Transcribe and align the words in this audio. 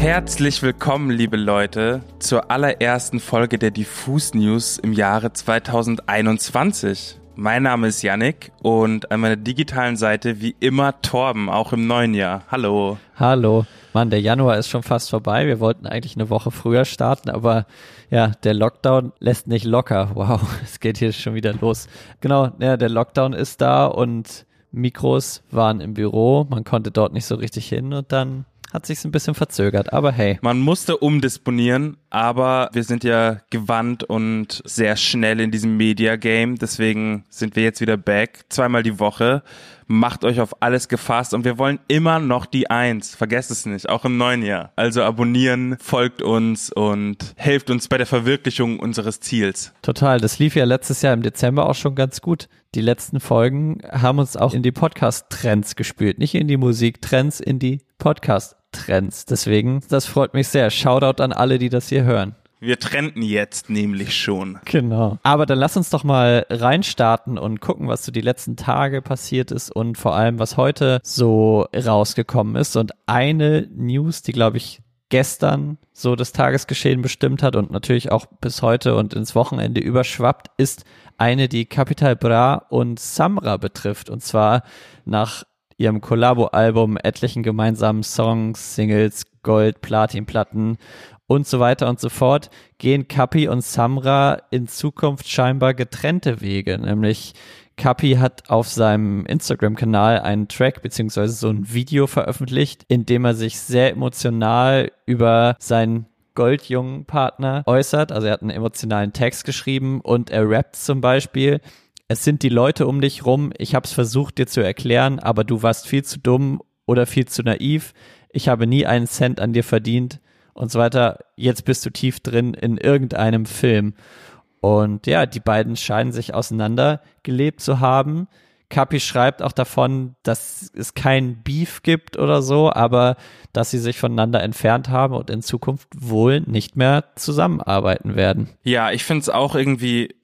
Herzlich 0.00 0.62
willkommen, 0.62 1.10
liebe 1.10 1.36
Leute, 1.36 2.00
zur 2.20 2.50
allerersten 2.50 3.20
Folge 3.20 3.58
der 3.58 3.70
Diffus 3.70 4.32
News 4.32 4.78
im 4.78 4.94
Jahre 4.94 5.30
2021. 5.34 7.20
Mein 7.36 7.64
Name 7.64 7.88
ist 7.88 8.00
Yannick 8.00 8.50
und 8.62 9.12
an 9.12 9.20
meiner 9.20 9.36
digitalen 9.36 9.98
Seite 9.98 10.40
wie 10.40 10.56
immer 10.58 11.02
Torben, 11.02 11.50
auch 11.50 11.74
im 11.74 11.86
neuen 11.86 12.14
Jahr. 12.14 12.44
Hallo. 12.50 12.96
Hallo. 13.16 13.66
Mann, 13.92 14.08
der 14.08 14.22
Januar 14.22 14.56
ist 14.56 14.68
schon 14.68 14.82
fast 14.82 15.10
vorbei. 15.10 15.46
Wir 15.46 15.60
wollten 15.60 15.86
eigentlich 15.86 16.16
eine 16.16 16.30
Woche 16.30 16.50
früher 16.50 16.86
starten, 16.86 17.28
aber 17.28 17.66
ja, 18.08 18.28
der 18.42 18.54
Lockdown 18.54 19.12
lässt 19.18 19.48
nicht 19.48 19.66
locker. 19.66 20.12
Wow, 20.14 20.40
es 20.64 20.80
geht 20.80 20.96
hier 20.96 21.12
schon 21.12 21.34
wieder 21.34 21.52
los. 21.52 21.88
Genau, 22.22 22.52
ja, 22.58 22.78
der 22.78 22.88
Lockdown 22.88 23.34
ist 23.34 23.60
da 23.60 23.84
und 23.84 24.46
Mikros 24.72 25.42
waren 25.50 25.82
im 25.82 25.92
Büro. 25.92 26.46
Man 26.48 26.64
konnte 26.64 26.90
dort 26.90 27.12
nicht 27.12 27.26
so 27.26 27.34
richtig 27.34 27.68
hin 27.68 27.92
und 27.92 28.12
dann 28.12 28.46
hat 28.72 28.86
sich 28.86 29.04
ein 29.04 29.10
bisschen 29.10 29.34
verzögert, 29.34 29.92
aber 29.92 30.12
hey. 30.12 30.38
Man 30.42 30.60
musste 30.60 30.96
umdisponieren, 30.96 31.96
aber 32.10 32.70
wir 32.72 32.84
sind 32.84 33.04
ja 33.04 33.40
gewandt 33.50 34.04
und 34.04 34.62
sehr 34.64 34.96
schnell 34.96 35.40
in 35.40 35.50
diesem 35.50 35.76
Media 35.76 36.16
Game, 36.16 36.56
deswegen 36.56 37.24
sind 37.28 37.56
wir 37.56 37.62
jetzt 37.62 37.80
wieder 37.80 37.96
back, 37.96 38.44
zweimal 38.48 38.82
die 38.82 38.98
Woche. 38.98 39.42
Macht 39.92 40.24
euch 40.24 40.40
auf 40.40 40.62
alles 40.62 40.86
gefasst 40.86 41.34
und 41.34 41.44
wir 41.44 41.58
wollen 41.58 41.80
immer 41.88 42.20
noch 42.20 42.46
die 42.46 42.70
Eins. 42.70 43.16
Vergesst 43.16 43.50
es 43.50 43.66
nicht, 43.66 43.88
auch 43.88 44.04
im 44.04 44.16
neuen 44.18 44.44
Jahr. 44.44 44.70
Also 44.76 45.02
abonnieren, 45.02 45.76
folgt 45.80 46.22
uns 46.22 46.70
und 46.70 47.16
helft 47.34 47.70
uns 47.70 47.88
bei 47.88 47.98
der 47.98 48.06
Verwirklichung 48.06 48.78
unseres 48.78 49.18
Ziels. 49.18 49.72
Total, 49.82 50.20
das 50.20 50.38
lief 50.38 50.54
ja 50.54 50.64
letztes 50.64 51.02
Jahr 51.02 51.12
im 51.12 51.22
Dezember 51.22 51.68
auch 51.68 51.74
schon 51.74 51.96
ganz 51.96 52.20
gut. 52.20 52.48
Die 52.76 52.82
letzten 52.82 53.18
Folgen 53.18 53.80
haben 53.90 54.20
uns 54.20 54.36
auch 54.36 54.54
in 54.54 54.62
die 54.62 54.70
Podcast-Trends 54.70 55.74
gespült. 55.74 56.20
Nicht 56.20 56.36
in 56.36 56.46
die 56.46 56.56
Musik-Trends, 56.56 57.40
in 57.40 57.58
die 57.58 57.80
Podcast 58.00 58.56
Trends. 58.72 59.26
Deswegen, 59.26 59.82
das 59.88 60.06
freut 60.06 60.34
mich 60.34 60.48
sehr. 60.48 60.70
Shoutout 60.70 61.22
an 61.22 61.32
alle, 61.32 61.58
die 61.58 61.68
das 61.68 61.88
hier 61.88 62.02
hören. 62.02 62.34
Wir 62.58 62.78
trenden 62.78 63.22
jetzt 63.22 63.70
nämlich 63.70 64.14
schon. 64.14 64.58
Genau. 64.66 65.18
Aber 65.22 65.46
dann 65.46 65.58
lass 65.58 65.76
uns 65.76 65.88
doch 65.88 66.04
mal 66.04 66.44
reinstarten 66.50 67.38
und 67.38 67.60
gucken, 67.60 67.88
was 67.88 68.04
so 68.04 68.12
die 68.12 68.20
letzten 68.20 68.56
Tage 68.56 69.00
passiert 69.00 69.50
ist 69.50 69.70
und 69.70 69.96
vor 69.96 70.14
allem, 70.14 70.38
was 70.38 70.56
heute 70.56 71.00
so 71.02 71.66
rausgekommen 71.74 72.56
ist. 72.56 72.76
Und 72.76 72.92
eine 73.06 73.66
News, 73.74 74.22
die, 74.22 74.32
glaube 74.32 74.58
ich, 74.58 74.82
gestern 75.08 75.78
so 75.92 76.16
das 76.16 76.32
Tagesgeschehen 76.32 77.00
bestimmt 77.02 77.42
hat 77.42 77.56
und 77.56 77.70
natürlich 77.70 78.12
auch 78.12 78.26
bis 78.40 78.60
heute 78.62 78.94
und 78.94 79.14
ins 79.14 79.34
Wochenende 79.34 79.80
überschwappt, 79.80 80.50
ist 80.58 80.84
eine, 81.16 81.48
die 81.48 81.64
Capital 81.64 82.14
Bra 82.14 82.54
und 82.68 83.00
Samra 83.00 83.56
betrifft. 83.56 84.10
Und 84.10 84.22
zwar 84.22 84.62
nach 85.06 85.44
ihrem 85.80 86.00
Collabo-Album, 86.00 86.98
etlichen 87.02 87.42
gemeinsamen 87.42 88.02
Songs, 88.02 88.74
Singles, 88.74 89.24
Gold, 89.42 89.80
Platinplatten 89.80 90.76
und 91.26 91.46
so 91.46 91.58
weiter 91.58 91.88
und 91.88 91.98
so 91.98 92.10
fort, 92.10 92.50
gehen 92.78 93.08
Kapi 93.08 93.48
und 93.48 93.64
Samra 93.64 94.42
in 94.50 94.68
Zukunft 94.68 95.28
scheinbar 95.28 95.72
getrennte 95.74 96.40
Wege. 96.42 96.78
Nämlich 96.78 97.32
Kapi 97.76 98.16
hat 98.16 98.50
auf 98.50 98.68
seinem 98.68 99.24
Instagram-Kanal 99.24 100.20
einen 100.20 100.48
Track 100.48 100.82
beziehungsweise 100.82 101.32
so 101.32 101.48
ein 101.48 101.72
Video 101.72 102.06
veröffentlicht, 102.06 102.84
in 102.88 103.06
dem 103.06 103.24
er 103.24 103.34
sich 103.34 103.58
sehr 103.58 103.92
emotional 103.92 104.92
über 105.06 105.56
seinen 105.58 106.04
goldjungen 106.34 107.06
Partner 107.06 107.62
äußert. 107.64 108.12
Also 108.12 108.26
er 108.26 108.34
hat 108.34 108.42
einen 108.42 108.50
emotionalen 108.50 109.14
Text 109.14 109.44
geschrieben 109.44 110.02
und 110.02 110.28
er 110.30 110.48
rappt 110.48 110.76
zum 110.76 111.00
Beispiel 111.00 111.60
es 112.10 112.24
sind 112.24 112.42
die 112.42 112.48
Leute 112.48 112.88
um 112.88 113.00
dich 113.00 113.24
rum, 113.24 113.52
ich 113.56 113.76
habe 113.76 113.84
es 113.84 113.92
versucht 113.92 114.38
dir 114.38 114.48
zu 114.48 114.60
erklären, 114.60 115.20
aber 115.20 115.44
du 115.44 115.62
warst 115.62 115.86
viel 115.86 116.02
zu 116.02 116.18
dumm 116.18 116.60
oder 116.84 117.06
viel 117.06 117.26
zu 117.26 117.44
naiv, 117.44 117.94
ich 118.30 118.48
habe 118.48 118.66
nie 118.66 118.84
einen 118.84 119.06
Cent 119.06 119.40
an 119.40 119.52
dir 119.52 119.62
verdient 119.62 120.18
und 120.52 120.72
so 120.72 120.80
weiter. 120.80 121.20
Jetzt 121.36 121.64
bist 121.64 121.86
du 121.86 121.90
tief 121.90 122.18
drin 122.18 122.54
in 122.54 122.78
irgendeinem 122.78 123.46
Film. 123.46 123.94
Und 124.60 125.06
ja, 125.06 125.24
die 125.24 125.38
beiden 125.38 125.76
scheinen 125.76 126.10
sich 126.10 126.34
auseinandergelebt 126.34 127.60
zu 127.60 127.78
haben. 127.78 128.26
Kapi 128.70 128.98
schreibt 128.98 129.40
auch 129.40 129.52
davon, 129.52 130.16
dass 130.24 130.68
es 130.74 130.94
kein 130.94 131.44
Beef 131.44 131.82
gibt 131.84 132.18
oder 132.18 132.42
so, 132.42 132.72
aber 132.72 133.16
dass 133.52 133.70
sie 133.70 133.78
sich 133.78 134.00
voneinander 134.00 134.42
entfernt 134.42 134.88
haben 134.88 135.14
und 135.14 135.30
in 135.30 135.42
Zukunft 135.42 135.88
wohl 135.96 136.40
nicht 136.40 136.74
mehr 136.74 137.04
zusammenarbeiten 137.14 138.16
werden. 138.16 138.48
Ja, 138.64 138.90
ich 138.90 139.04
finde 139.04 139.22
es 139.22 139.28
auch 139.28 139.54
irgendwie 139.54 140.19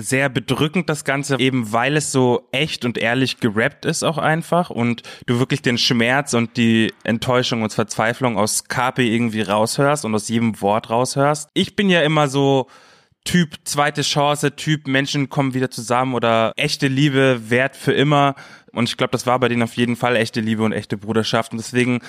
sehr 0.00 0.28
bedrückend, 0.28 0.88
das 0.88 1.04
Ganze, 1.04 1.38
eben 1.38 1.72
weil 1.72 1.96
es 1.96 2.12
so 2.12 2.48
echt 2.52 2.84
und 2.84 2.98
ehrlich 2.98 3.40
gerappt 3.40 3.84
ist 3.84 4.02
auch 4.02 4.18
einfach 4.18 4.70
und 4.70 5.02
du 5.26 5.38
wirklich 5.38 5.62
den 5.62 5.78
Schmerz 5.78 6.34
und 6.34 6.56
die 6.56 6.92
Enttäuschung 7.04 7.62
und 7.62 7.72
Verzweiflung 7.72 8.38
aus 8.38 8.64
KP 8.64 9.12
irgendwie 9.14 9.42
raushörst 9.42 10.04
und 10.04 10.14
aus 10.14 10.28
jedem 10.28 10.60
Wort 10.60 10.90
raushörst. 10.90 11.48
Ich 11.54 11.76
bin 11.76 11.90
ja 11.90 12.02
immer 12.02 12.28
so 12.28 12.68
Typ 13.24 13.56
zweite 13.64 14.02
Chance, 14.02 14.56
Typ 14.56 14.86
Menschen 14.86 15.28
kommen 15.28 15.52
wieder 15.52 15.70
zusammen 15.70 16.14
oder 16.14 16.52
echte 16.56 16.88
Liebe 16.88 17.50
wert 17.50 17.76
für 17.76 17.92
immer. 17.92 18.34
Und 18.72 18.88
ich 18.88 18.96
glaube, 18.96 19.10
das 19.10 19.26
war 19.26 19.38
bei 19.38 19.48
denen 19.48 19.62
auf 19.62 19.76
jeden 19.76 19.96
Fall 19.96 20.16
echte 20.16 20.40
Liebe 20.40 20.62
und 20.62 20.72
echte 20.72 20.96
Bruderschaft. 20.96 21.52
Und 21.52 21.58
deswegen 21.58 22.00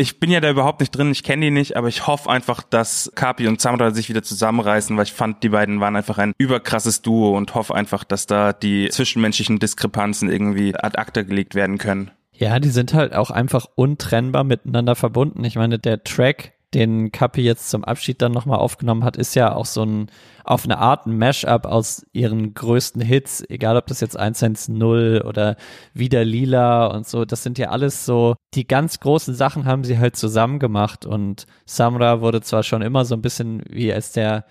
ich 0.00 0.18
bin 0.18 0.30
ja 0.30 0.40
da 0.40 0.48
überhaupt 0.48 0.80
nicht 0.80 0.96
drin, 0.96 1.12
ich 1.12 1.22
kenne 1.22 1.44
die 1.44 1.50
nicht, 1.50 1.76
aber 1.76 1.88
ich 1.88 2.06
hoffe 2.06 2.30
einfach, 2.30 2.62
dass 2.62 3.12
Kapi 3.14 3.46
und 3.46 3.60
Samra 3.60 3.90
sich 3.90 4.08
wieder 4.08 4.22
zusammenreißen, 4.22 4.96
weil 4.96 5.04
ich 5.04 5.12
fand, 5.12 5.42
die 5.42 5.50
beiden 5.50 5.80
waren 5.80 5.94
einfach 5.94 6.16
ein 6.16 6.32
überkrasses 6.38 7.02
Duo 7.02 7.36
und 7.36 7.54
hoffe 7.54 7.74
einfach, 7.74 8.04
dass 8.04 8.26
da 8.26 8.54
die 8.54 8.88
zwischenmenschlichen 8.88 9.58
Diskrepanzen 9.58 10.30
irgendwie 10.30 10.74
ad 10.74 10.96
acta 10.98 11.20
gelegt 11.20 11.54
werden 11.54 11.76
können. 11.76 12.10
Ja, 12.32 12.58
die 12.58 12.70
sind 12.70 12.94
halt 12.94 13.14
auch 13.14 13.30
einfach 13.30 13.66
untrennbar 13.74 14.42
miteinander 14.42 14.96
verbunden. 14.96 15.44
Ich 15.44 15.56
meine, 15.56 15.78
der 15.78 16.02
Track 16.02 16.54
den 16.74 17.10
Kapi 17.10 17.42
jetzt 17.42 17.70
zum 17.70 17.84
Abschied 17.84 18.22
dann 18.22 18.32
nochmal 18.32 18.58
aufgenommen 18.58 19.04
hat, 19.04 19.16
ist 19.16 19.34
ja 19.34 19.54
auch 19.54 19.66
so 19.66 19.82
ein, 19.84 20.10
auf 20.44 20.64
eine 20.64 20.78
Art 20.78 21.06
ein 21.06 21.18
Mashup 21.18 21.66
aus 21.66 22.06
ihren 22.12 22.54
größten 22.54 23.02
Hits, 23.02 23.44
egal 23.48 23.76
ob 23.76 23.86
das 23.86 24.00
jetzt 24.00 24.16
110 24.16 24.82
oder 25.22 25.56
Wieder 25.94 26.24
Lila 26.24 26.86
und 26.86 27.06
so, 27.06 27.24
das 27.24 27.42
sind 27.42 27.58
ja 27.58 27.70
alles 27.70 28.04
so, 28.04 28.36
die 28.54 28.66
ganz 28.66 29.00
großen 29.00 29.34
Sachen 29.34 29.64
haben 29.64 29.84
sie 29.84 29.98
halt 29.98 30.16
zusammen 30.16 30.58
gemacht 30.58 31.06
und 31.06 31.46
Samra 31.66 32.20
wurde 32.20 32.40
zwar 32.40 32.62
schon 32.62 32.82
immer 32.82 33.04
so 33.04 33.14
ein 33.14 33.22
bisschen 33.22 33.62
wie 33.68 33.92
als 33.92 34.12
der 34.12 34.44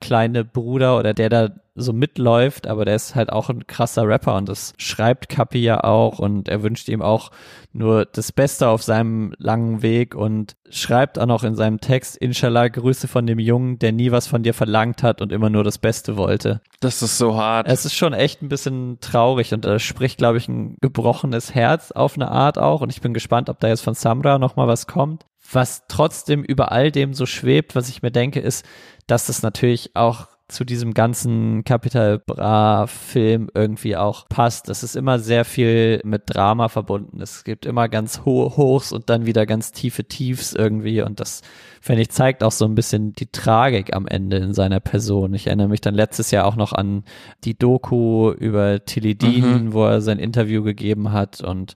kleine 0.00 0.44
Bruder 0.44 0.98
oder 0.98 1.14
der 1.14 1.28
da 1.28 1.48
so 1.76 1.92
mitläuft, 1.92 2.66
aber 2.66 2.84
der 2.84 2.96
ist 2.96 3.14
halt 3.14 3.30
auch 3.30 3.50
ein 3.50 3.66
krasser 3.66 4.08
Rapper 4.08 4.36
und 4.36 4.48
das 4.48 4.72
schreibt 4.78 5.28
Kapi 5.28 5.58
ja 5.58 5.84
auch 5.84 6.18
und 6.18 6.48
er 6.48 6.62
wünscht 6.62 6.88
ihm 6.88 7.02
auch 7.02 7.30
nur 7.72 8.06
das 8.06 8.32
Beste 8.32 8.68
auf 8.68 8.82
seinem 8.82 9.34
langen 9.36 9.82
Weg 9.82 10.14
und 10.14 10.56
schreibt 10.70 11.18
auch 11.18 11.26
noch 11.26 11.44
in 11.44 11.54
seinem 11.54 11.80
Text, 11.80 12.16
Inshallah, 12.16 12.68
Grüße 12.68 13.08
von 13.08 13.26
dem 13.26 13.38
Jungen, 13.38 13.78
der 13.78 13.92
nie 13.92 14.10
was 14.10 14.26
von 14.26 14.42
dir 14.42 14.54
verlangt 14.54 15.02
hat 15.02 15.20
und 15.20 15.32
immer 15.32 15.50
nur 15.50 15.64
das 15.64 15.76
Beste 15.76 16.16
wollte. 16.16 16.62
Das 16.80 17.02
ist 17.02 17.18
so 17.18 17.36
hart. 17.36 17.68
Es 17.68 17.84
ist 17.84 17.94
schon 17.94 18.14
echt 18.14 18.42
ein 18.42 18.48
bisschen 18.48 18.98
traurig 19.00 19.52
und 19.52 19.66
da 19.66 19.78
spricht, 19.78 20.16
glaube 20.16 20.38
ich, 20.38 20.48
ein 20.48 20.78
gebrochenes 20.80 21.54
Herz 21.54 21.92
auf 21.92 22.14
eine 22.14 22.30
Art 22.30 22.58
auch 22.58 22.80
und 22.80 22.90
ich 22.90 23.02
bin 23.02 23.12
gespannt, 23.12 23.50
ob 23.50 23.60
da 23.60 23.68
jetzt 23.68 23.82
von 23.82 23.94
Samra 23.94 24.38
nochmal 24.38 24.66
was 24.66 24.86
kommt. 24.86 25.26
Was 25.52 25.84
trotzdem 25.86 26.42
über 26.42 26.72
all 26.72 26.90
dem 26.90 27.14
so 27.14 27.24
schwebt, 27.24 27.76
was 27.76 27.88
ich 27.88 28.02
mir 28.02 28.10
denke, 28.10 28.40
ist, 28.40 28.66
dass 29.06 29.26
das 29.26 29.42
natürlich 29.42 29.94
auch 29.94 30.26
zu 30.48 30.64
diesem 30.64 30.94
ganzen 30.94 31.64
Capital 31.64 32.20
Bra 32.20 32.86
Film 32.86 33.48
irgendwie 33.52 33.96
auch 33.96 34.28
passt. 34.28 34.68
Das 34.68 34.84
ist 34.84 34.94
immer 34.94 35.18
sehr 35.18 35.44
viel 35.44 36.00
mit 36.04 36.22
Drama 36.26 36.68
verbunden. 36.68 37.20
Es 37.20 37.42
gibt 37.42 37.66
immer 37.66 37.88
ganz 37.88 38.24
hohe 38.24 38.56
Hochs 38.56 38.92
und 38.92 39.10
dann 39.10 39.26
wieder 39.26 39.44
ganz 39.44 39.72
tiefe 39.72 40.04
Tiefs 40.04 40.52
irgendwie 40.52 41.02
und 41.02 41.18
das 41.18 41.42
finde 41.80 42.02
ich 42.02 42.10
zeigt 42.10 42.44
auch 42.44 42.52
so 42.52 42.64
ein 42.64 42.76
bisschen 42.76 43.12
die 43.12 43.26
Tragik 43.26 43.94
am 43.94 44.06
Ende 44.06 44.36
in 44.36 44.54
seiner 44.54 44.78
Person. 44.78 45.34
Ich 45.34 45.48
erinnere 45.48 45.68
mich 45.68 45.80
dann 45.80 45.94
letztes 45.94 46.30
Jahr 46.30 46.46
auch 46.46 46.56
noch 46.56 46.72
an 46.72 47.04
die 47.42 47.58
Doku 47.58 48.30
über 48.30 48.84
Tilly 48.84 49.16
Dean, 49.16 49.66
mhm. 49.66 49.72
wo 49.72 49.84
er 49.84 50.00
sein 50.00 50.20
Interview 50.20 50.62
gegeben 50.62 51.12
hat 51.12 51.40
und 51.40 51.74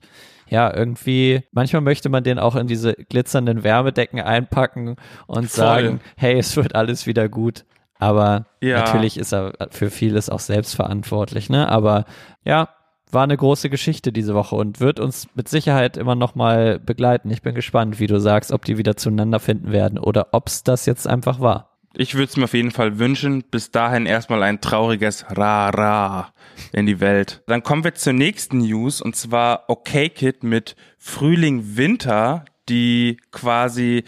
ja, 0.51 0.75
irgendwie, 0.75 1.43
manchmal 1.53 1.81
möchte 1.81 2.09
man 2.09 2.25
den 2.25 2.37
auch 2.37 2.57
in 2.57 2.67
diese 2.67 2.93
glitzernden 2.93 3.63
Wärmedecken 3.63 4.19
einpacken 4.19 4.97
und 5.25 5.49
Voll. 5.49 5.65
sagen, 5.65 6.01
hey, 6.17 6.37
es 6.37 6.57
wird 6.57 6.75
alles 6.75 7.07
wieder 7.07 7.29
gut. 7.29 7.63
Aber 7.97 8.47
ja. 8.59 8.79
natürlich 8.79 9.17
ist 9.17 9.31
er 9.31 9.53
für 9.69 9.89
vieles 9.89 10.29
auch 10.29 10.39
selbst 10.39 10.75
verantwortlich, 10.75 11.49
ne? 11.49 11.69
Aber 11.69 12.03
ja, 12.43 12.67
war 13.11 13.23
eine 13.23 13.37
große 13.37 13.69
Geschichte 13.69 14.11
diese 14.11 14.35
Woche 14.35 14.55
und 14.55 14.81
wird 14.81 14.99
uns 14.99 15.27
mit 15.35 15.47
Sicherheit 15.47 15.95
immer 15.95 16.15
noch 16.15 16.35
mal 16.35 16.79
begleiten. 16.79 17.31
Ich 17.31 17.41
bin 17.41 17.55
gespannt, 17.55 17.99
wie 17.99 18.07
du 18.07 18.19
sagst, 18.19 18.51
ob 18.51 18.65
die 18.65 18.77
wieder 18.77 18.97
zueinander 18.97 19.39
finden 19.39 19.71
werden 19.71 19.99
oder 19.99 20.29
ob 20.33 20.47
es 20.47 20.63
das 20.63 20.85
jetzt 20.85 21.07
einfach 21.07 21.39
war. 21.39 21.70
Ich 21.93 22.13
würde 22.13 22.25
es 22.25 22.37
mir 22.37 22.45
auf 22.45 22.53
jeden 22.53 22.71
Fall 22.71 22.99
wünschen. 22.99 23.43
Bis 23.43 23.71
dahin 23.71 24.05
erstmal 24.05 24.43
ein 24.43 24.61
trauriges 24.61 25.25
Ra-Ra 25.29 26.33
in 26.71 26.85
die 26.85 26.99
Welt. 26.99 27.43
Dann 27.47 27.63
kommen 27.63 27.83
wir 27.83 27.95
zur 27.95 28.13
nächsten 28.13 28.59
News 28.59 29.01
und 29.01 29.15
zwar 29.15 29.65
Okay 29.67 30.09
Kid 30.09 30.43
mit 30.43 30.75
Frühling 30.97 31.75
Winter, 31.75 32.45
die 32.69 33.17
quasi 33.31 34.03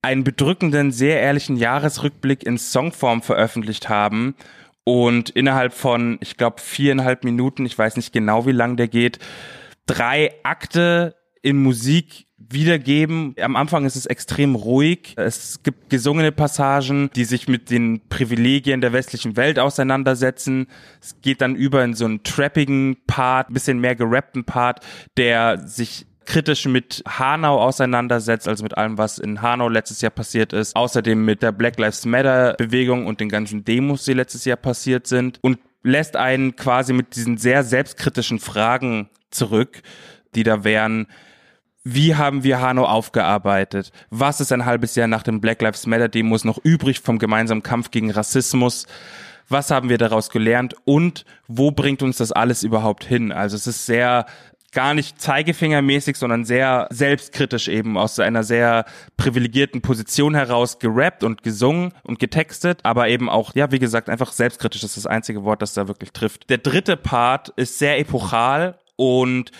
einen 0.00 0.24
bedrückenden, 0.24 0.92
sehr 0.92 1.20
ehrlichen 1.20 1.56
Jahresrückblick 1.56 2.44
in 2.44 2.58
Songform 2.58 3.22
veröffentlicht 3.22 3.88
haben 3.88 4.36
und 4.84 5.30
innerhalb 5.30 5.74
von, 5.74 6.16
ich 6.20 6.36
glaube, 6.36 6.60
viereinhalb 6.60 7.24
Minuten, 7.24 7.66
ich 7.66 7.76
weiß 7.76 7.96
nicht 7.96 8.12
genau, 8.12 8.46
wie 8.46 8.52
lang 8.52 8.76
der 8.76 8.86
geht, 8.86 9.18
drei 9.86 10.32
Akte 10.44 11.16
in 11.42 11.60
Musik 11.60 12.25
wiedergeben. 12.38 13.34
Am 13.40 13.56
Anfang 13.56 13.86
ist 13.86 13.96
es 13.96 14.06
extrem 14.06 14.54
ruhig. 14.54 15.14
Es 15.16 15.62
gibt 15.62 15.90
gesungene 15.90 16.32
Passagen, 16.32 17.10
die 17.14 17.24
sich 17.24 17.48
mit 17.48 17.70
den 17.70 18.00
Privilegien 18.08 18.80
der 18.80 18.92
westlichen 18.92 19.36
Welt 19.36 19.58
auseinandersetzen. 19.58 20.66
Es 21.00 21.20
geht 21.22 21.40
dann 21.40 21.56
über 21.56 21.82
in 21.82 21.94
so 21.94 22.04
einen 22.04 22.22
trappigen 22.22 22.96
Part, 23.06 23.52
bisschen 23.52 23.78
mehr 23.78 23.96
gerappten 23.96 24.44
Part, 24.44 24.80
der 25.16 25.66
sich 25.66 26.06
kritisch 26.26 26.66
mit 26.66 27.02
Hanau 27.06 27.60
auseinandersetzt, 27.60 28.48
also 28.48 28.64
mit 28.64 28.76
allem, 28.76 28.98
was 28.98 29.18
in 29.18 29.42
Hanau 29.42 29.68
letztes 29.68 30.00
Jahr 30.00 30.10
passiert 30.10 30.52
ist. 30.52 30.76
Außerdem 30.76 31.24
mit 31.24 31.42
der 31.42 31.52
Black 31.52 31.78
Lives 31.78 32.04
Matter 32.04 32.54
Bewegung 32.54 33.06
und 33.06 33.20
den 33.20 33.28
ganzen 33.28 33.64
Demos, 33.64 34.04
die 34.04 34.12
letztes 34.12 34.44
Jahr 34.44 34.56
passiert 34.56 35.06
sind. 35.06 35.38
Und 35.40 35.58
lässt 35.82 36.16
einen 36.16 36.56
quasi 36.56 36.92
mit 36.92 37.14
diesen 37.14 37.38
sehr 37.38 37.62
selbstkritischen 37.62 38.40
Fragen 38.40 39.08
zurück, 39.30 39.82
die 40.34 40.42
da 40.42 40.64
wären, 40.64 41.06
wie 41.88 42.16
haben 42.16 42.42
wir 42.42 42.60
Hanau 42.60 42.84
aufgearbeitet? 42.84 43.92
Was 44.10 44.40
ist 44.40 44.50
ein 44.50 44.64
halbes 44.64 44.96
Jahr 44.96 45.06
nach 45.06 45.22
den 45.22 45.40
Black 45.40 45.62
Lives 45.62 45.86
Matter 45.86 46.08
Demos 46.08 46.42
noch 46.42 46.58
übrig 46.64 46.98
vom 46.98 47.20
gemeinsamen 47.20 47.62
Kampf 47.62 47.92
gegen 47.92 48.10
Rassismus? 48.10 48.88
Was 49.48 49.70
haben 49.70 49.88
wir 49.88 49.96
daraus 49.96 50.30
gelernt? 50.30 50.74
Und 50.84 51.24
wo 51.46 51.70
bringt 51.70 52.02
uns 52.02 52.16
das 52.16 52.32
alles 52.32 52.64
überhaupt 52.64 53.04
hin? 53.04 53.30
Also 53.30 53.54
es 53.54 53.68
ist 53.68 53.86
sehr 53.86 54.26
gar 54.72 54.94
nicht 54.94 55.20
zeigefingermäßig, 55.20 56.16
sondern 56.16 56.44
sehr 56.44 56.88
selbstkritisch 56.90 57.68
eben 57.68 57.96
aus 57.96 58.18
einer 58.18 58.42
sehr 58.42 58.84
privilegierten 59.16 59.80
Position 59.80 60.34
heraus 60.34 60.80
gerappt 60.80 61.22
und 61.22 61.44
gesungen 61.44 61.92
und 62.02 62.18
getextet, 62.18 62.80
aber 62.82 63.06
eben 63.08 63.30
auch, 63.30 63.54
ja, 63.54 63.70
wie 63.70 63.78
gesagt, 63.78 64.10
einfach 64.10 64.32
selbstkritisch 64.32 64.82
ist 64.82 64.96
das 64.96 65.06
einzige 65.06 65.44
Wort, 65.44 65.62
das 65.62 65.74
da 65.74 65.86
wirklich 65.86 66.10
trifft. 66.10 66.50
Der 66.50 66.58
dritte 66.58 66.96
Part 66.96 67.50
ist 67.50 67.78
sehr 67.78 68.00
epochal 68.00 68.76
und 68.96 69.52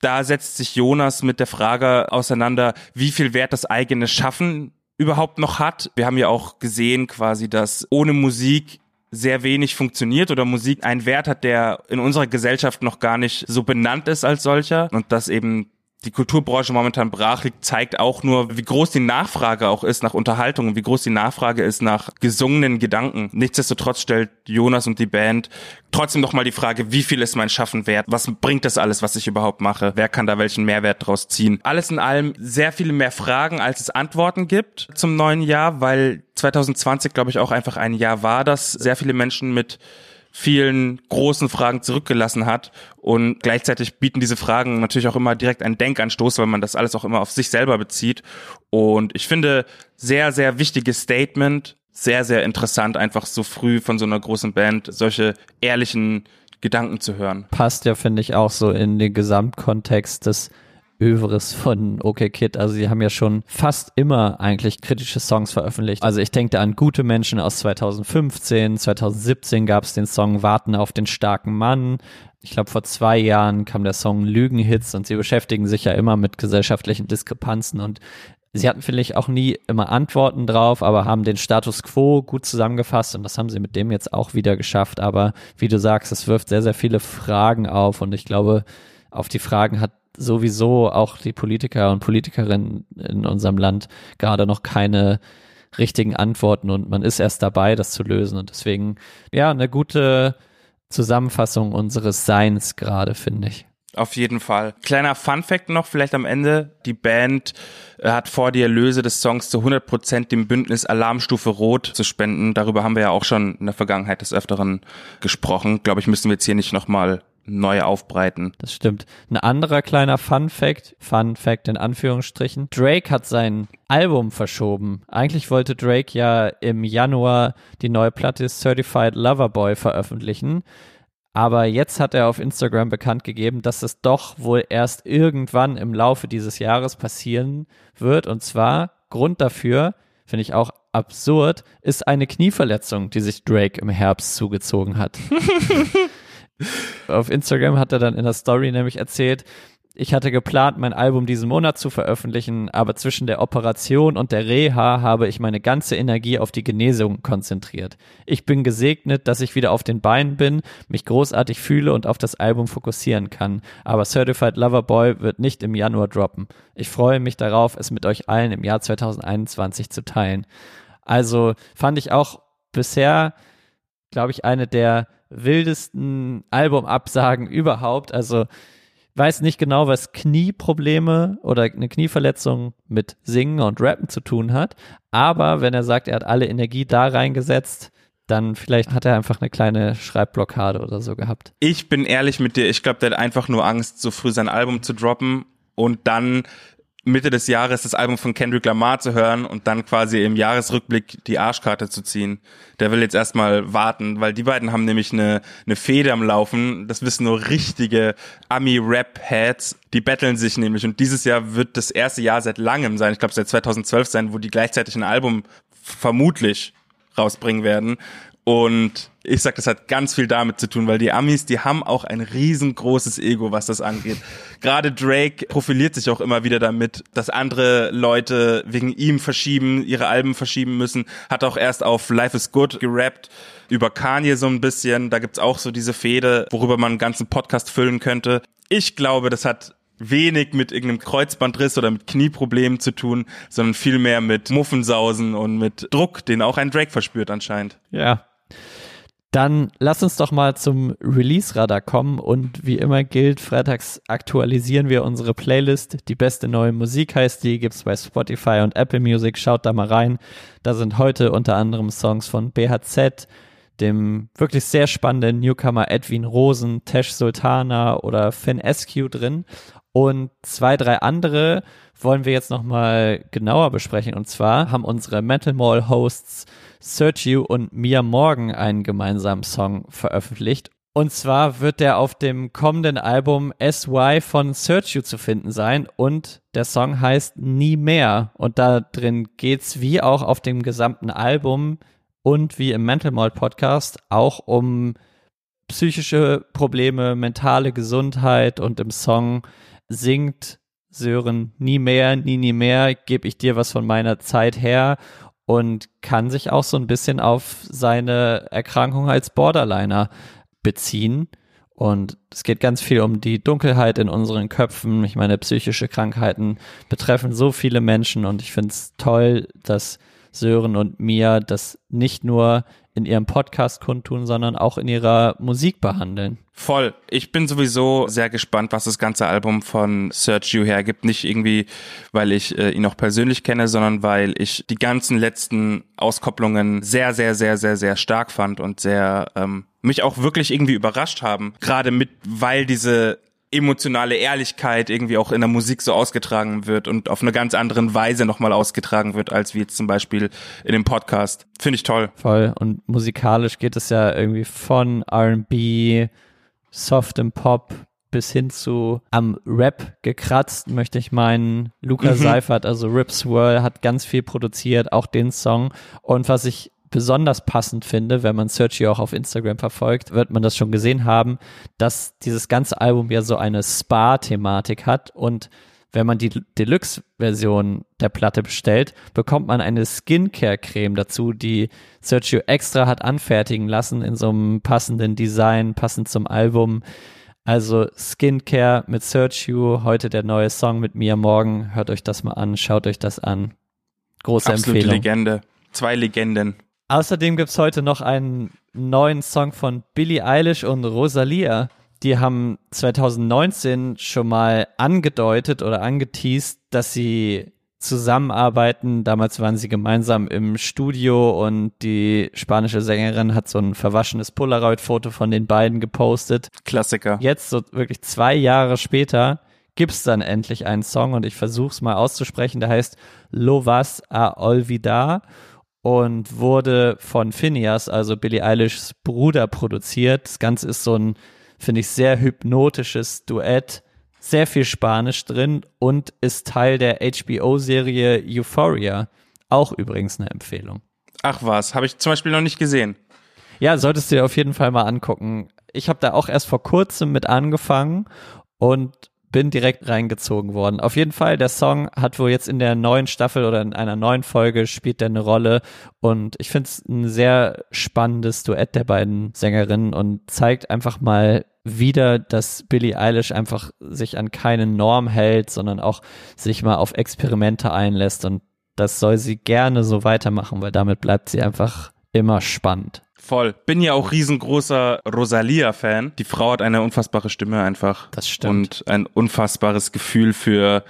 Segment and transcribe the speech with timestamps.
[0.00, 5.38] da setzt sich Jonas mit der Frage auseinander, wie viel Wert das eigene Schaffen überhaupt
[5.38, 5.90] noch hat.
[5.94, 8.80] Wir haben ja auch gesehen quasi, dass ohne Musik
[9.10, 13.44] sehr wenig funktioniert oder Musik einen Wert hat, der in unserer Gesellschaft noch gar nicht
[13.48, 15.70] so benannt ist als solcher und dass eben
[16.04, 20.14] die Kulturbranche momentan brach liegt, zeigt auch nur, wie groß die Nachfrage auch ist nach
[20.14, 23.28] Unterhaltung wie groß die Nachfrage ist nach gesungenen Gedanken.
[23.32, 25.50] Nichtsdestotrotz stellt Jonas und die Band
[25.90, 28.06] trotzdem nochmal die Frage, wie viel ist mein Schaffen wert?
[28.08, 29.92] Was bringt das alles, was ich überhaupt mache?
[29.94, 31.60] Wer kann da welchen Mehrwert draus ziehen?
[31.64, 36.22] Alles in allem sehr viele mehr Fragen, als es Antworten gibt zum neuen Jahr, weil
[36.36, 39.78] 2020, glaube ich, auch einfach ein Jahr war, das sehr viele Menschen mit
[40.32, 42.72] vielen großen Fragen zurückgelassen hat.
[42.96, 46.94] Und gleichzeitig bieten diese Fragen natürlich auch immer direkt einen Denkanstoß, weil man das alles
[46.94, 48.22] auch immer auf sich selber bezieht.
[48.70, 49.66] Und ich finde,
[49.96, 54.88] sehr, sehr wichtiges Statement, sehr, sehr interessant, einfach so früh von so einer großen Band
[54.90, 56.24] solche ehrlichen
[56.60, 57.46] Gedanken zu hören.
[57.50, 60.50] Passt ja, finde ich, auch so in den Gesamtkontext des
[61.00, 62.56] Övres von OK Kid.
[62.56, 66.02] Also sie haben ja schon fast immer eigentlich kritische Songs veröffentlicht.
[66.02, 70.92] Also ich denke an Gute Menschen aus 2015, 2017 gab es den Song Warten auf
[70.92, 71.98] den starken Mann.
[72.42, 76.16] Ich glaube, vor zwei Jahren kam der Song Lügenhits und sie beschäftigen sich ja immer
[76.16, 78.00] mit gesellschaftlichen Diskrepanzen und
[78.52, 83.14] Sie hatten vielleicht auch nie immer Antworten drauf, aber haben den Status quo gut zusammengefasst
[83.14, 84.98] und das haben sie mit dem jetzt auch wieder geschafft.
[84.98, 88.64] Aber wie du sagst, es wirft sehr, sehr viele Fragen auf und ich glaube,
[89.12, 94.62] auf die Fragen hat sowieso auch die Politiker und Politikerinnen in unserem Land gerade noch
[94.62, 95.20] keine
[95.78, 98.38] richtigen Antworten und man ist erst dabei, das zu lösen.
[98.38, 98.96] Und deswegen,
[99.32, 100.36] ja, eine gute
[100.88, 103.66] Zusammenfassung unseres Seins gerade, finde ich.
[103.96, 104.74] Auf jeden Fall.
[104.82, 106.76] Kleiner Fun Fact noch vielleicht am Ende.
[106.86, 107.54] Die Band
[107.98, 112.04] äh, hat vor, die Erlöse des Songs zu 100 Prozent dem Bündnis Alarmstufe Rot zu
[112.04, 112.54] spenden.
[112.54, 114.80] Darüber haben wir ja auch schon in der Vergangenheit des Öfteren
[115.20, 115.82] gesprochen.
[115.82, 118.52] Glaube ich, müssen wir jetzt hier nicht nochmal neu aufbreiten.
[118.58, 119.06] Das stimmt.
[119.30, 122.68] Ein anderer kleiner Fun Fact, Fun Fact in Anführungsstrichen.
[122.70, 125.02] Drake hat sein Album verschoben.
[125.08, 130.62] Eigentlich wollte Drake ja im Januar die neue Platte Certified Lover Boy veröffentlichen.
[131.32, 135.94] Aber jetzt hat er auf Instagram bekannt gegeben, dass es doch wohl erst irgendwann im
[135.94, 137.66] Laufe dieses Jahres passieren
[137.96, 138.26] wird.
[138.26, 139.94] Und zwar Grund dafür,
[140.26, 145.18] finde ich auch absurd, ist eine Knieverletzung, die sich Drake im Herbst zugezogen hat.
[147.08, 149.44] Auf Instagram hat er dann in der Story nämlich erzählt,
[149.92, 154.46] ich hatte geplant, mein Album diesen Monat zu veröffentlichen, aber zwischen der Operation und der
[154.46, 157.98] Reha habe ich meine ganze Energie auf die Genesung konzentriert.
[158.24, 162.18] Ich bin gesegnet, dass ich wieder auf den Beinen bin, mich großartig fühle und auf
[162.18, 163.62] das Album fokussieren kann.
[163.84, 166.46] Aber Certified Lover Boy wird nicht im Januar droppen.
[166.76, 170.46] Ich freue mich darauf, es mit euch allen im Jahr 2021 zu teilen.
[171.02, 172.40] Also fand ich auch
[172.72, 173.34] bisher,
[174.10, 178.12] glaube ich, eine der wildesten Albumabsagen überhaupt.
[178.12, 178.46] Also
[179.14, 184.76] weiß nicht genau, was Knieprobleme oder eine Knieverletzung mit Singen und Rappen zu tun hat.
[185.10, 187.90] Aber wenn er sagt, er hat alle Energie da reingesetzt,
[188.26, 191.52] dann vielleicht hat er einfach eine kleine Schreibblockade oder so gehabt.
[191.58, 194.48] Ich bin ehrlich mit dir, ich glaube, der hat einfach nur Angst, so früh sein
[194.48, 196.44] Album zu droppen und dann
[197.04, 201.24] Mitte des Jahres das Album von Kendrick Lamar zu hören und dann quasi im Jahresrückblick
[201.24, 202.40] die Arschkarte zu ziehen.
[202.78, 206.88] Der will jetzt erstmal warten, weil die beiden haben nämlich eine, eine Fehde am Laufen.
[206.88, 208.14] Das wissen nur richtige
[208.48, 209.78] Ami-Rap-Heads.
[209.94, 213.18] Die betteln sich nämlich und dieses Jahr wird das erste Jahr seit langem sein, ich
[213.18, 215.44] glaube seit 2012 sein, wo die gleichzeitig ein Album
[215.82, 216.74] vermutlich
[217.16, 217.96] rausbringen werden.
[218.50, 221.84] Und ich sag, das hat ganz viel damit zu tun, weil die Amis, die haben
[221.84, 224.16] auch ein riesengroßes Ego, was das angeht.
[224.60, 230.08] Gerade Drake profiliert sich auch immer wieder damit, dass andere Leute wegen ihm verschieben, ihre
[230.08, 231.04] Alben verschieben müssen.
[231.28, 233.30] Hat auch erst auf Life is Good gerappt,
[233.68, 235.10] über Kanye so ein bisschen.
[235.10, 238.42] Da gibt's auch so diese Fehde, worüber man einen ganzen Podcast füllen könnte.
[238.68, 244.00] Ich glaube, das hat wenig mit irgendeinem Kreuzbandriss oder mit Knieproblemen zu tun, sondern viel
[244.00, 247.78] mehr mit Muffensausen und mit Druck, den auch ein Drake verspürt anscheinend.
[247.92, 248.24] Ja.
[249.30, 255.04] Dann lass uns doch mal zum Release-Radar kommen und wie immer gilt, freitags aktualisieren wir
[255.04, 256.08] unsere Playlist.
[256.08, 259.86] Die beste neue Musik heißt die, gibt's bei Spotify und Apple Music, schaut da mal
[259.86, 260.18] rein.
[260.64, 263.28] Da sind heute unter anderem Songs von BHZ,
[263.78, 269.44] dem wirklich sehr spannenden Newcomer Edwin Rosen, Tesh Sultana oder Finn Eskew drin.
[269.92, 271.62] Und zwei, drei andere
[272.00, 274.14] wollen wir jetzt nochmal genauer besprechen.
[274.14, 276.46] Und zwar haben unsere Metal Mall Hosts
[276.80, 280.70] Sergio und Mia Morgan einen gemeinsamen Song veröffentlicht.
[280.92, 286.42] Und zwar wird der auf dem kommenden Album SY von Sergio zu finden sein und
[286.54, 288.32] der Song heißt Nie mehr.
[288.34, 291.78] Und da drin geht's wie auch auf dem gesamten Album
[292.22, 294.94] und wie im Mental Mall Podcast auch um
[295.68, 299.46] psychische Probleme, mentale Gesundheit und im Song
[299.88, 300.58] singt
[300.92, 304.98] Sören nie mehr, nie, nie mehr, gebe ich dir was von meiner Zeit her
[305.50, 310.08] und kann sich auch so ein bisschen auf seine Erkrankung als Borderliner
[310.62, 311.26] beziehen.
[311.74, 315.02] Und es geht ganz viel um die Dunkelheit in unseren Köpfen.
[315.02, 319.98] Ich meine, psychische Krankheiten betreffen so viele Menschen und ich finde es toll, dass
[320.30, 325.80] Sören und Mia das nicht nur in ihrem Podcast kundtun, sondern auch in ihrer Musik
[325.80, 326.38] behandeln.
[326.52, 326.92] Voll.
[327.08, 331.04] Ich bin sowieso sehr gespannt, was das ganze Album von Sergio hergibt.
[331.04, 331.66] Nicht irgendwie,
[332.12, 337.14] weil ich äh, ihn auch persönlich kenne, sondern weil ich die ganzen letzten Auskopplungen sehr,
[337.14, 341.54] sehr, sehr, sehr, sehr stark fand und sehr ähm, mich auch wirklich irgendwie überrascht haben.
[341.60, 343.20] Gerade mit, weil diese
[343.52, 347.94] emotionale Ehrlichkeit irgendwie auch in der Musik so ausgetragen wird und auf eine ganz anderen
[347.94, 350.30] Weise nochmal ausgetragen wird, als wie jetzt zum Beispiel
[350.64, 351.46] in dem Podcast.
[351.58, 352.10] Finde ich toll.
[352.14, 352.52] Voll.
[352.58, 356.10] Und musikalisch geht es ja irgendwie von RB,
[356.70, 357.74] Soft and Pop
[358.10, 361.72] bis hin zu am Rap gekratzt, möchte ich meinen.
[361.80, 362.16] Luca mhm.
[362.16, 365.72] Seifert, also Rip Swirl, hat ganz viel produziert, auch den Song.
[366.02, 370.42] Und was ich besonders passend finde, wenn man Sergio auch auf Instagram verfolgt, wird man
[370.42, 371.38] das schon gesehen haben,
[371.78, 375.50] dass dieses ganze Album ja so eine Spa-Thematik hat und
[375.92, 381.68] wenn man die Deluxe-Version der Platte bestellt, bekommt man eine Skincare-Creme dazu, die
[382.00, 386.82] Sergio extra hat anfertigen lassen in so einem passenden Design, passend zum Album.
[387.44, 391.74] Also Skincare mit Sergio, heute der neue Song mit mir morgen.
[391.74, 393.54] Hört euch das mal an, schaut euch das an.
[394.22, 394.96] Große Absolute Empfehlung.
[394.96, 395.40] Legende.
[395.72, 396.54] Zwei Legenden.
[396.90, 401.68] Außerdem gibt's heute noch einen neuen Song von Billie Eilish und Rosalia.
[402.02, 409.04] Die haben 2019 schon mal angedeutet oder angeteased, dass sie zusammenarbeiten.
[409.04, 415.10] Damals waren sie gemeinsam im Studio und die spanische Sängerin hat so ein verwaschenes Polaroid-Foto
[415.10, 416.48] von den beiden gepostet.
[416.64, 417.18] Klassiker.
[417.20, 419.42] Jetzt, so wirklich zwei Jahre später,
[419.76, 422.58] gibt's dann endlich einen Song und ich versuch's mal auszusprechen.
[422.58, 422.96] Der heißt
[423.30, 425.22] Lo vas a olvidar
[425.82, 430.26] und wurde von Phineas, also Billie Eilishs Bruder, produziert.
[430.26, 431.14] Das Ganze ist so ein,
[431.58, 433.82] finde ich, sehr hypnotisches Duett,
[434.18, 439.08] sehr viel Spanisch drin und ist Teil der HBO-Serie Euphoria.
[439.48, 440.82] Auch übrigens eine Empfehlung.
[441.22, 442.96] Ach was, habe ich zum Beispiel noch nicht gesehen.
[443.58, 445.48] Ja, solltest du dir auf jeden Fall mal angucken.
[445.72, 448.06] Ich habe da auch erst vor kurzem mit angefangen
[448.58, 450.80] und bin direkt reingezogen worden.
[450.80, 453.96] Auf jeden Fall, der Song hat wohl jetzt in der neuen Staffel oder in einer
[453.96, 455.62] neuen Folge spielt der eine Rolle
[456.00, 461.44] und ich finde es ein sehr spannendes Duett der beiden Sängerinnen und zeigt einfach mal
[461.64, 466.00] wieder, dass Billie Eilish einfach sich an keine Norm hält, sondern auch
[466.36, 468.42] sich mal auf Experimente einlässt und
[468.76, 473.02] das soll sie gerne so weitermachen, weil damit bleibt sie einfach immer spannend.
[473.22, 473.54] Voll.
[473.66, 476.12] Bin ja auch riesengroßer Rosalia-Fan.
[476.18, 478.08] Die Frau hat eine unfassbare Stimme einfach.
[478.10, 478.82] Das stimmt.
[478.82, 480.84] Und ein unfassbares Gefühl für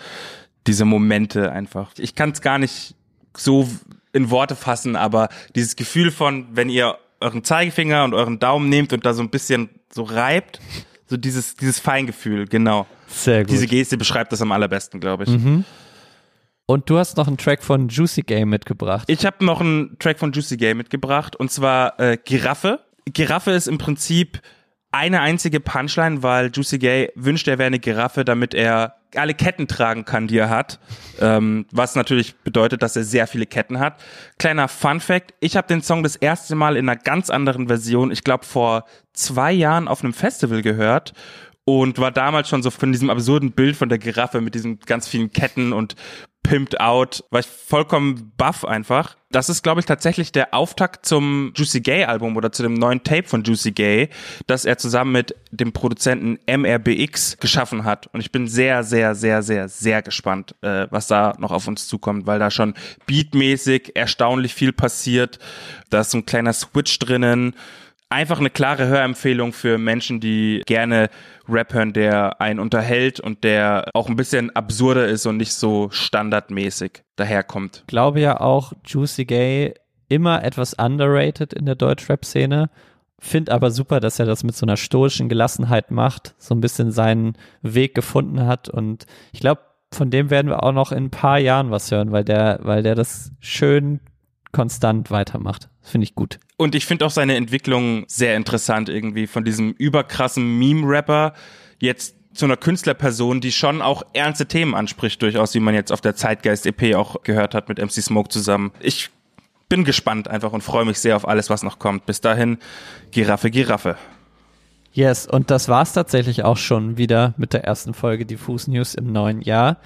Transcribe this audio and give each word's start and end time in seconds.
diese 0.66 0.84
Momente 0.84 1.52
einfach. 1.52 1.90
Ich 1.98 2.14
kann 2.14 2.30
es 2.30 2.40
gar 2.40 2.58
nicht 2.58 2.94
so 3.36 3.68
in 4.12 4.30
Worte 4.30 4.56
fassen, 4.56 4.96
aber 4.96 5.28
dieses 5.54 5.76
Gefühl 5.76 6.10
von, 6.10 6.46
wenn 6.52 6.68
ihr 6.68 6.98
euren 7.20 7.44
Zeigefinger 7.44 8.04
und 8.04 8.14
euren 8.14 8.38
Daumen 8.38 8.68
nehmt 8.68 8.92
und 8.92 9.04
da 9.04 9.12
so 9.12 9.22
ein 9.22 9.30
bisschen 9.30 9.68
so 9.92 10.02
reibt, 10.02 10.60
so 11.06 11.16
dieses, 11.16 11.56
dieses 11.56 11.80
Feingefühl, 11.80 12.46
genau. 12.46 12.86
Sehr 13.08 13.42
gut. 13.42 13.50
Diese 13.50 13.66
Geste 13.66 13.96
beschreibt 13.96 14.32
das 14.32 14.40
am 14.40 14.52
allerbesten, 14.52 15.00
glaube 15.00 15.24
ich. 15.24 15.30
Mhm. 15.30 15.64
Und 16.70 16.88
du 16.88 16.98
hast 16.98 17.16
noch 17.16 17.26
einen 17.26 17.36
Track 17.36 17.64
von 17.64 17.88
Juicy 17.88 18.22
Game 18.22 18.48
mitgebracht. 18.48 19.02
Ich 19.08 19.26
habe 19.26 19.44
noch 19.44 19.60
einen 19.60 19.98
Track 19.98 20.20
von 20.20 20.30
Juicy 20.30 20.56
Game 20.56 20.76
mitgebracht 20.76 21.34
und 21.34 21.50
zwar 21.50 21.98
äh, 21.98 22.16
Giraffe. 22.16 22.78
Giraffe 23.06 23.50
ist 23.50 23.66
im 23.66 23.76
Prinzip 23.76 24.40
eine 24.92 25.20
einzige 25.20 25.58
Punchline, 25.58 26.22
weil 26.22 26.52
Juicy 26.54 26.78
Gay 26.78 27.10
wünscht, 27.16 27.48
er 27.48 27.58
wäre 27.58 27.66
eine 27.66 27.80
Giraffe, 27.80 28.24
damit 28.24 28.54
er 28.54 28.94
alle 29.16 29.34
Ketten 29.34 29.66
tragen 29.66 30.04
kann, 30.04 30.28
die 30.28 30.38
er 30.38 30.48
hat. 30.48 30.78
Ähm, 31.20 31.66
was 31.72 31.96
natürlich 31.96 32.36
bedeutet, 32.36 32.82
dass 32.82 32.94
er 32.94 33.02
sehr 33.02 33.26
viele 33.26 33.46
Ketten 33.46 33.80
hat. 33.80 34.00
Kleiner 34.38 34.68
Fun 34.68 35.00
Fact, 35.00 35.34
ich 35.40 35.56
habe 35.56 35.66
den 35.66 35.82
Song 35.82 36.04
das 36.04 36.14
erste 36.14 36.54
Mal 36.54 36.76
in 36.76 36.88
einer 36.88 37.00
ganz 37.00 37.30
anderen 37.30 37.66
Version, 37.66 38.12
ich 38.12 38.22
glaube 38.22 38.44
vor 38.44 38.84
zwei 39.12 39.50
Jahren 39.50 39.88
auf 39.88 40.04
einem 40.04 40.12
Festival 40.12 40.62
gehört 40.62 41.14
und 41.64 41.98
war 41.98 42.10
damals 42.10 42.48
schon 42.48 42.62
so 42.62 42.70
von 42.70 42.92
diesem 42.92 43.10
absurden 43.10 43.52
Bild 43.52 43.76
von 43.76 43.88
der 43.88 43.98
Giraffe 43.98 44.40
mit 44.40 44.54
diesen 44.54 44.78
ganz 44.80 45.08
vielen 45.08 45.32
Ketten 45.32 45.72
und 45.72 45.94
Pimped 46.50 46.80
Out, 46.80 47.22
war 47.30 47.38
ich 47.38 47.46
vollkommen 47.46 48.32
baff 48.36 48.64
einfach. 48.64 49.14
Das 49.30 49.48
ist, 49.48 49.62
glaube 49.62 49.78
ich, 49.78 49.86
tatsächlich 49.86 50.32
der 50.32 50.52
Auftakt 50.52 51.06
zum 51.06 51.52
Juicy 51.54 51.80
Gay 51.80 52.06
Album 52.06 52.36
oder 52.36 52.50
zu 52.50 52.64
dem 52.64 52.74
neuen 52.74 53.04
Tape 53.04 53.22
von 53.22 53.44
Juicy 53.44 53.70
Gay, 53.70 54.08
das 54.48 54.64
er 54.64 54.76
zusammen 54.76 55.12
mit 55.12 55.36
dem 55.52 55.72
Produzenten 55.72 56.40
MRBX 56.48 57.36
geschaffen 57.38 57.84
hat. 57.84 58.08
Und 58.12 58.18
ich 58.18 58.32
bin 58.32 58.48
sehr, 58.48 58.82
sehr, 58.82 59.14
sehr, 59.14 59.44
sehr, 59.44 59.68
sehr 59.68 60.02
gespannt, 60.02 60.56
äh, 60.62 60.88
was 60.90 61.06
da 61.06 61.34
noch 61.38 61.52
auf 61.52 61.68
uns 61.68 61.86
zukommt, 61.86 62.26
weil 62.26 62.40
da 62.40 62.50
schon 62.50 62.74
beatmäßig 63.06 63.94
erstaunlich 63.94 64.52
viel 64.52 64.72
passiert. 64.72 65.38
Da 65.88 66.00
ist 66.00 66.10
so 66.10 66.18
ein 66.18 66.26
kleiner 66.26 66.52
Switch 66.52 66.98
drinnen 66.98 67.54
einfach 68.10 68.40
eine 68.40 68.50
klare 68.50 68.86
Hörempfehlung 68.88 69.52
für 69.52 69.78
Menschen, 69.78 70.20
die 70.20 70.62
gerne 70.66 71.08
Rap 71.48 71.72
hören, 71.72 71.92
der 71.92 72.40
einen 72.40 72.60
unterhält 72.60 73.20
und 73.20 73.44
der 73.44 73.88
auch 73.94 74.08
ein 74.08 74.16
bisschen 74.16 74.54
absurder 74.54 75.06
ist 75.06 75.26
und 75.26 75.36
nicht 75.36 75.54
so 75.54 75.88
standardmäßig 75.90 77.04
daherkommt. 77.16 77.78
Ich 77.82 77.86
glaube 77.86 78.20
ja 78.20 78.40
auch 78.40 78.72
Juicy 78.84 79.24
Gay 79.24 79.74
immer 80.08 80.44
etwas 80.44 80.74
underrated 80.74 81.52
in 81.52 81.66
der 81.66 81.76
Deutschrap-Szene. 81.76 82.68
Find 83.20 83.50
aber 83.50 83.70
super, 83.70 84.00
dass 84.00 84.18
er 84.18 84.26
das 84.26 84.44
mit 84.44 84.56
so 84.56 84.66
einer 84.66 84.76
stoischen 84.76 85.28
Gelassenheit 85.28 85.90
macht, 85.90 86.34
so 86.38 86.54
ein 86.54 86.60
bisschen 86.60 86.90
seinen 86.90 87.34
Weg 87.62 87.94
gefunden 87.94 88.46
hat 88.46 88.68
und 88.68 89.06
ich 89.32 89.40
glaube, 89.40 89.60
von 89.92 90.10
dem 90.10 90.30
werden 90.30 90.48
wir 90.48 90.62
auch 90.62 90.72
noch 90.72 90.92
in 90.92 91.04
ein 91.04 91.10
paar 91.10 91.38
Jahren 91.38 91.70
was 91.70 91.90
hören, 91.90 92.12
weil 92.12 92.24
der, 92.24 92.60
weil 92.62 92.82
der 92.82 92.94
das 92.94 93.32
schön 93.40 94.00
konstant 94.52 95.10
weitermacht. 95.10 95.68
Finde 95.82 96.04
ich 96.04 96.14
gut. 96.14 96.38
Und 96.56 96.74
ich 96.74 96.86
finde 96.86 97.06
auch 97.06 97.10
seine 97.10 97.36
Entwicklung 97.36 98.04
sehr 98.06 98.36
interessant 98.36 98.88
irgendwie 98.88 99.26
von 99.26 99.44
diesem 99.44 99.72
überkrassen 99.72 100.58
Meme-Rapper 100.58 101.34
jetzt 101.78 102.16
zu 102.34 102.44
einer 102.44 102.56
Künstlerperson, 102.56 103.40
die 103.40 103.52
schon 103.52 103.82
auch 103.82 104.02
ernste 104.12 104.46
Themen 104.46 104.74
anspricht, 104.74 105.20
durchaus, 105.22 105.54
wie 105.54 105.60
man 105.60 105.74
jetzt 105.74 105.90
auf 105.90 106.00
der 106.00 106.14
Zeitgeist-EP 106.14 106.94
auch 106.94 107.22
gehört 107.22 107.54
hat 107.54 107.68
mit 107.68 107.78
MC 107.78 108.02
Smoke 108.02 108.28
zusammen. 108.28 108.72
Ich 108.80 109.10
bin 109.68 109.84
gespannt 109.84 110.28
einfach 110.28 110.52
und 110.52 110.62
freue 110.62 110.84
mich 110.84 110.98
sehr 110.98 111.16
auf 111.16 111.26
alles, 111.26 111.50
was 111.50 111.62
noch 111.62 111.78
kommt. 111.78 112.06
Bis 112.06 112.20
dahin, 112.20 112.58
Giraffe, 113.10 113.50
Giraffe. 113.50 113.96
Yes, 114.92 115.26
und 115.26 115.50
das 115.50 115.68
war's 115.68 115.92
tatsächlich 115.92 116.42
auch 116.44 116.56
schon 116.56 116.96
wieder 116.96 117.34
mit 117.36 117.52
der 117.52 117.64
ersten 117.64 117.94
Folge 117.94 118.26
Diffus 118.26 118.66
News 118.66 118.94
im 118.94 119.12
neuen 119.12 119.40
Jahr. 119.40 119.78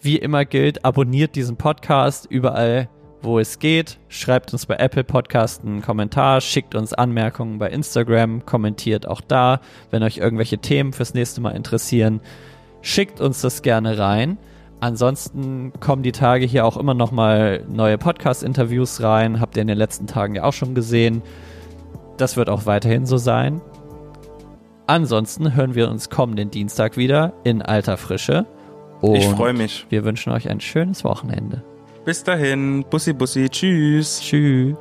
Wie 0.00 0.16
immer 0.16 0.44
gilt, 0.44 0.84
abonniert 0.84 1.36
diesen 1.36 1.56
Podcast 1.56 2.26
überall, 2.30 2.88
wo 3.22 3.38
es 3.38 3.58
geht. 3.58 3.98
Schreibt 4.08 4.52
uns 4.52 4.66
bei 4.66 4.76
Apple 4.76 5.04
Podcast 5.04 5.64
einen 5.64 5.82
Kommentar, 5.82 6.40
schickt 6.40 6.74
uns 6.74 6.92
Anmerkungen 6.92 7.58
bei 7.58 7.70
Instagram, 7.70 8.46
kommentiert 8.46 9.06
auch 9.08 9.20
da. 9.20 9.60
Wenn 9.90 10.02
euch 10.02 10.18
irgendwelche 10.18 10.58
Themen 10.58 10.92
fürs 10.92 11.14
nächste 11.14 11.40
Mal 11.40 11.50
interessieren, 11.50 12.20
schickt 12.82 13.20
uns 13.20 13.40
das 13.40 13.62
gerne 13.62 13.98
rein. 13.98 14.38
Ansonsten 14.80 15.72
kommen 15.80 16.02
die 16.02 16.12
Tage 16.12 16.44
hier 16.44 16.66
auch 16.66 16.76
immer 16.76 16.94
noch 16.94 17.10
mal 17.10 17.64
neue 17.68 17.98
Podcast-Interviews 17.98 19.02
rein. 19.02 19.40
Habt 19.40 19.56
ihr 19.56 19.62
in 19.62 19.68
den 19.68 19.78
letzten 19.78 20.06
Tagen 20.06 20.34
ja 20.34 20.44
auch 20.44 20.52
schon 20.52 20.74
gesehen. 20.74 21.22
Das 22.18 22.36
wird 22.36 22.50
auch 22.50 22.66
weiterhin 22.66 23.06
so 23.06 23.16
sein. 23.16 23.60
Ansonsten 24.86 25.54
hören 25.54 25.74
wir 25.74 25.90
uns 25.90 26.10
kommenden 26.10 26.50
Dienstag 26.50 26.96
wieder 26.96 27.32
in 27.42 27.62
alter 27.62 27.96
Frische. 27.96 28.46
Und 29.00 29.16
ich 29.16 29.26
freue 29.26 29.52
mich. 29.52 29.86
Wir 29.88 30.04
wünschen 30.04 30.32
euch 30.32 30.48
ein 30.48 30.60
schönes 30.60 31.04
Wochenende. 31.04 31.62
Bis 32.06 32.22
dahin. 32.22 32.84
Bussi, 32.88 33.12
bussi. 33.12 33.48
Tschüss. 33.50 34.20
Tschüss. 34.20 34.76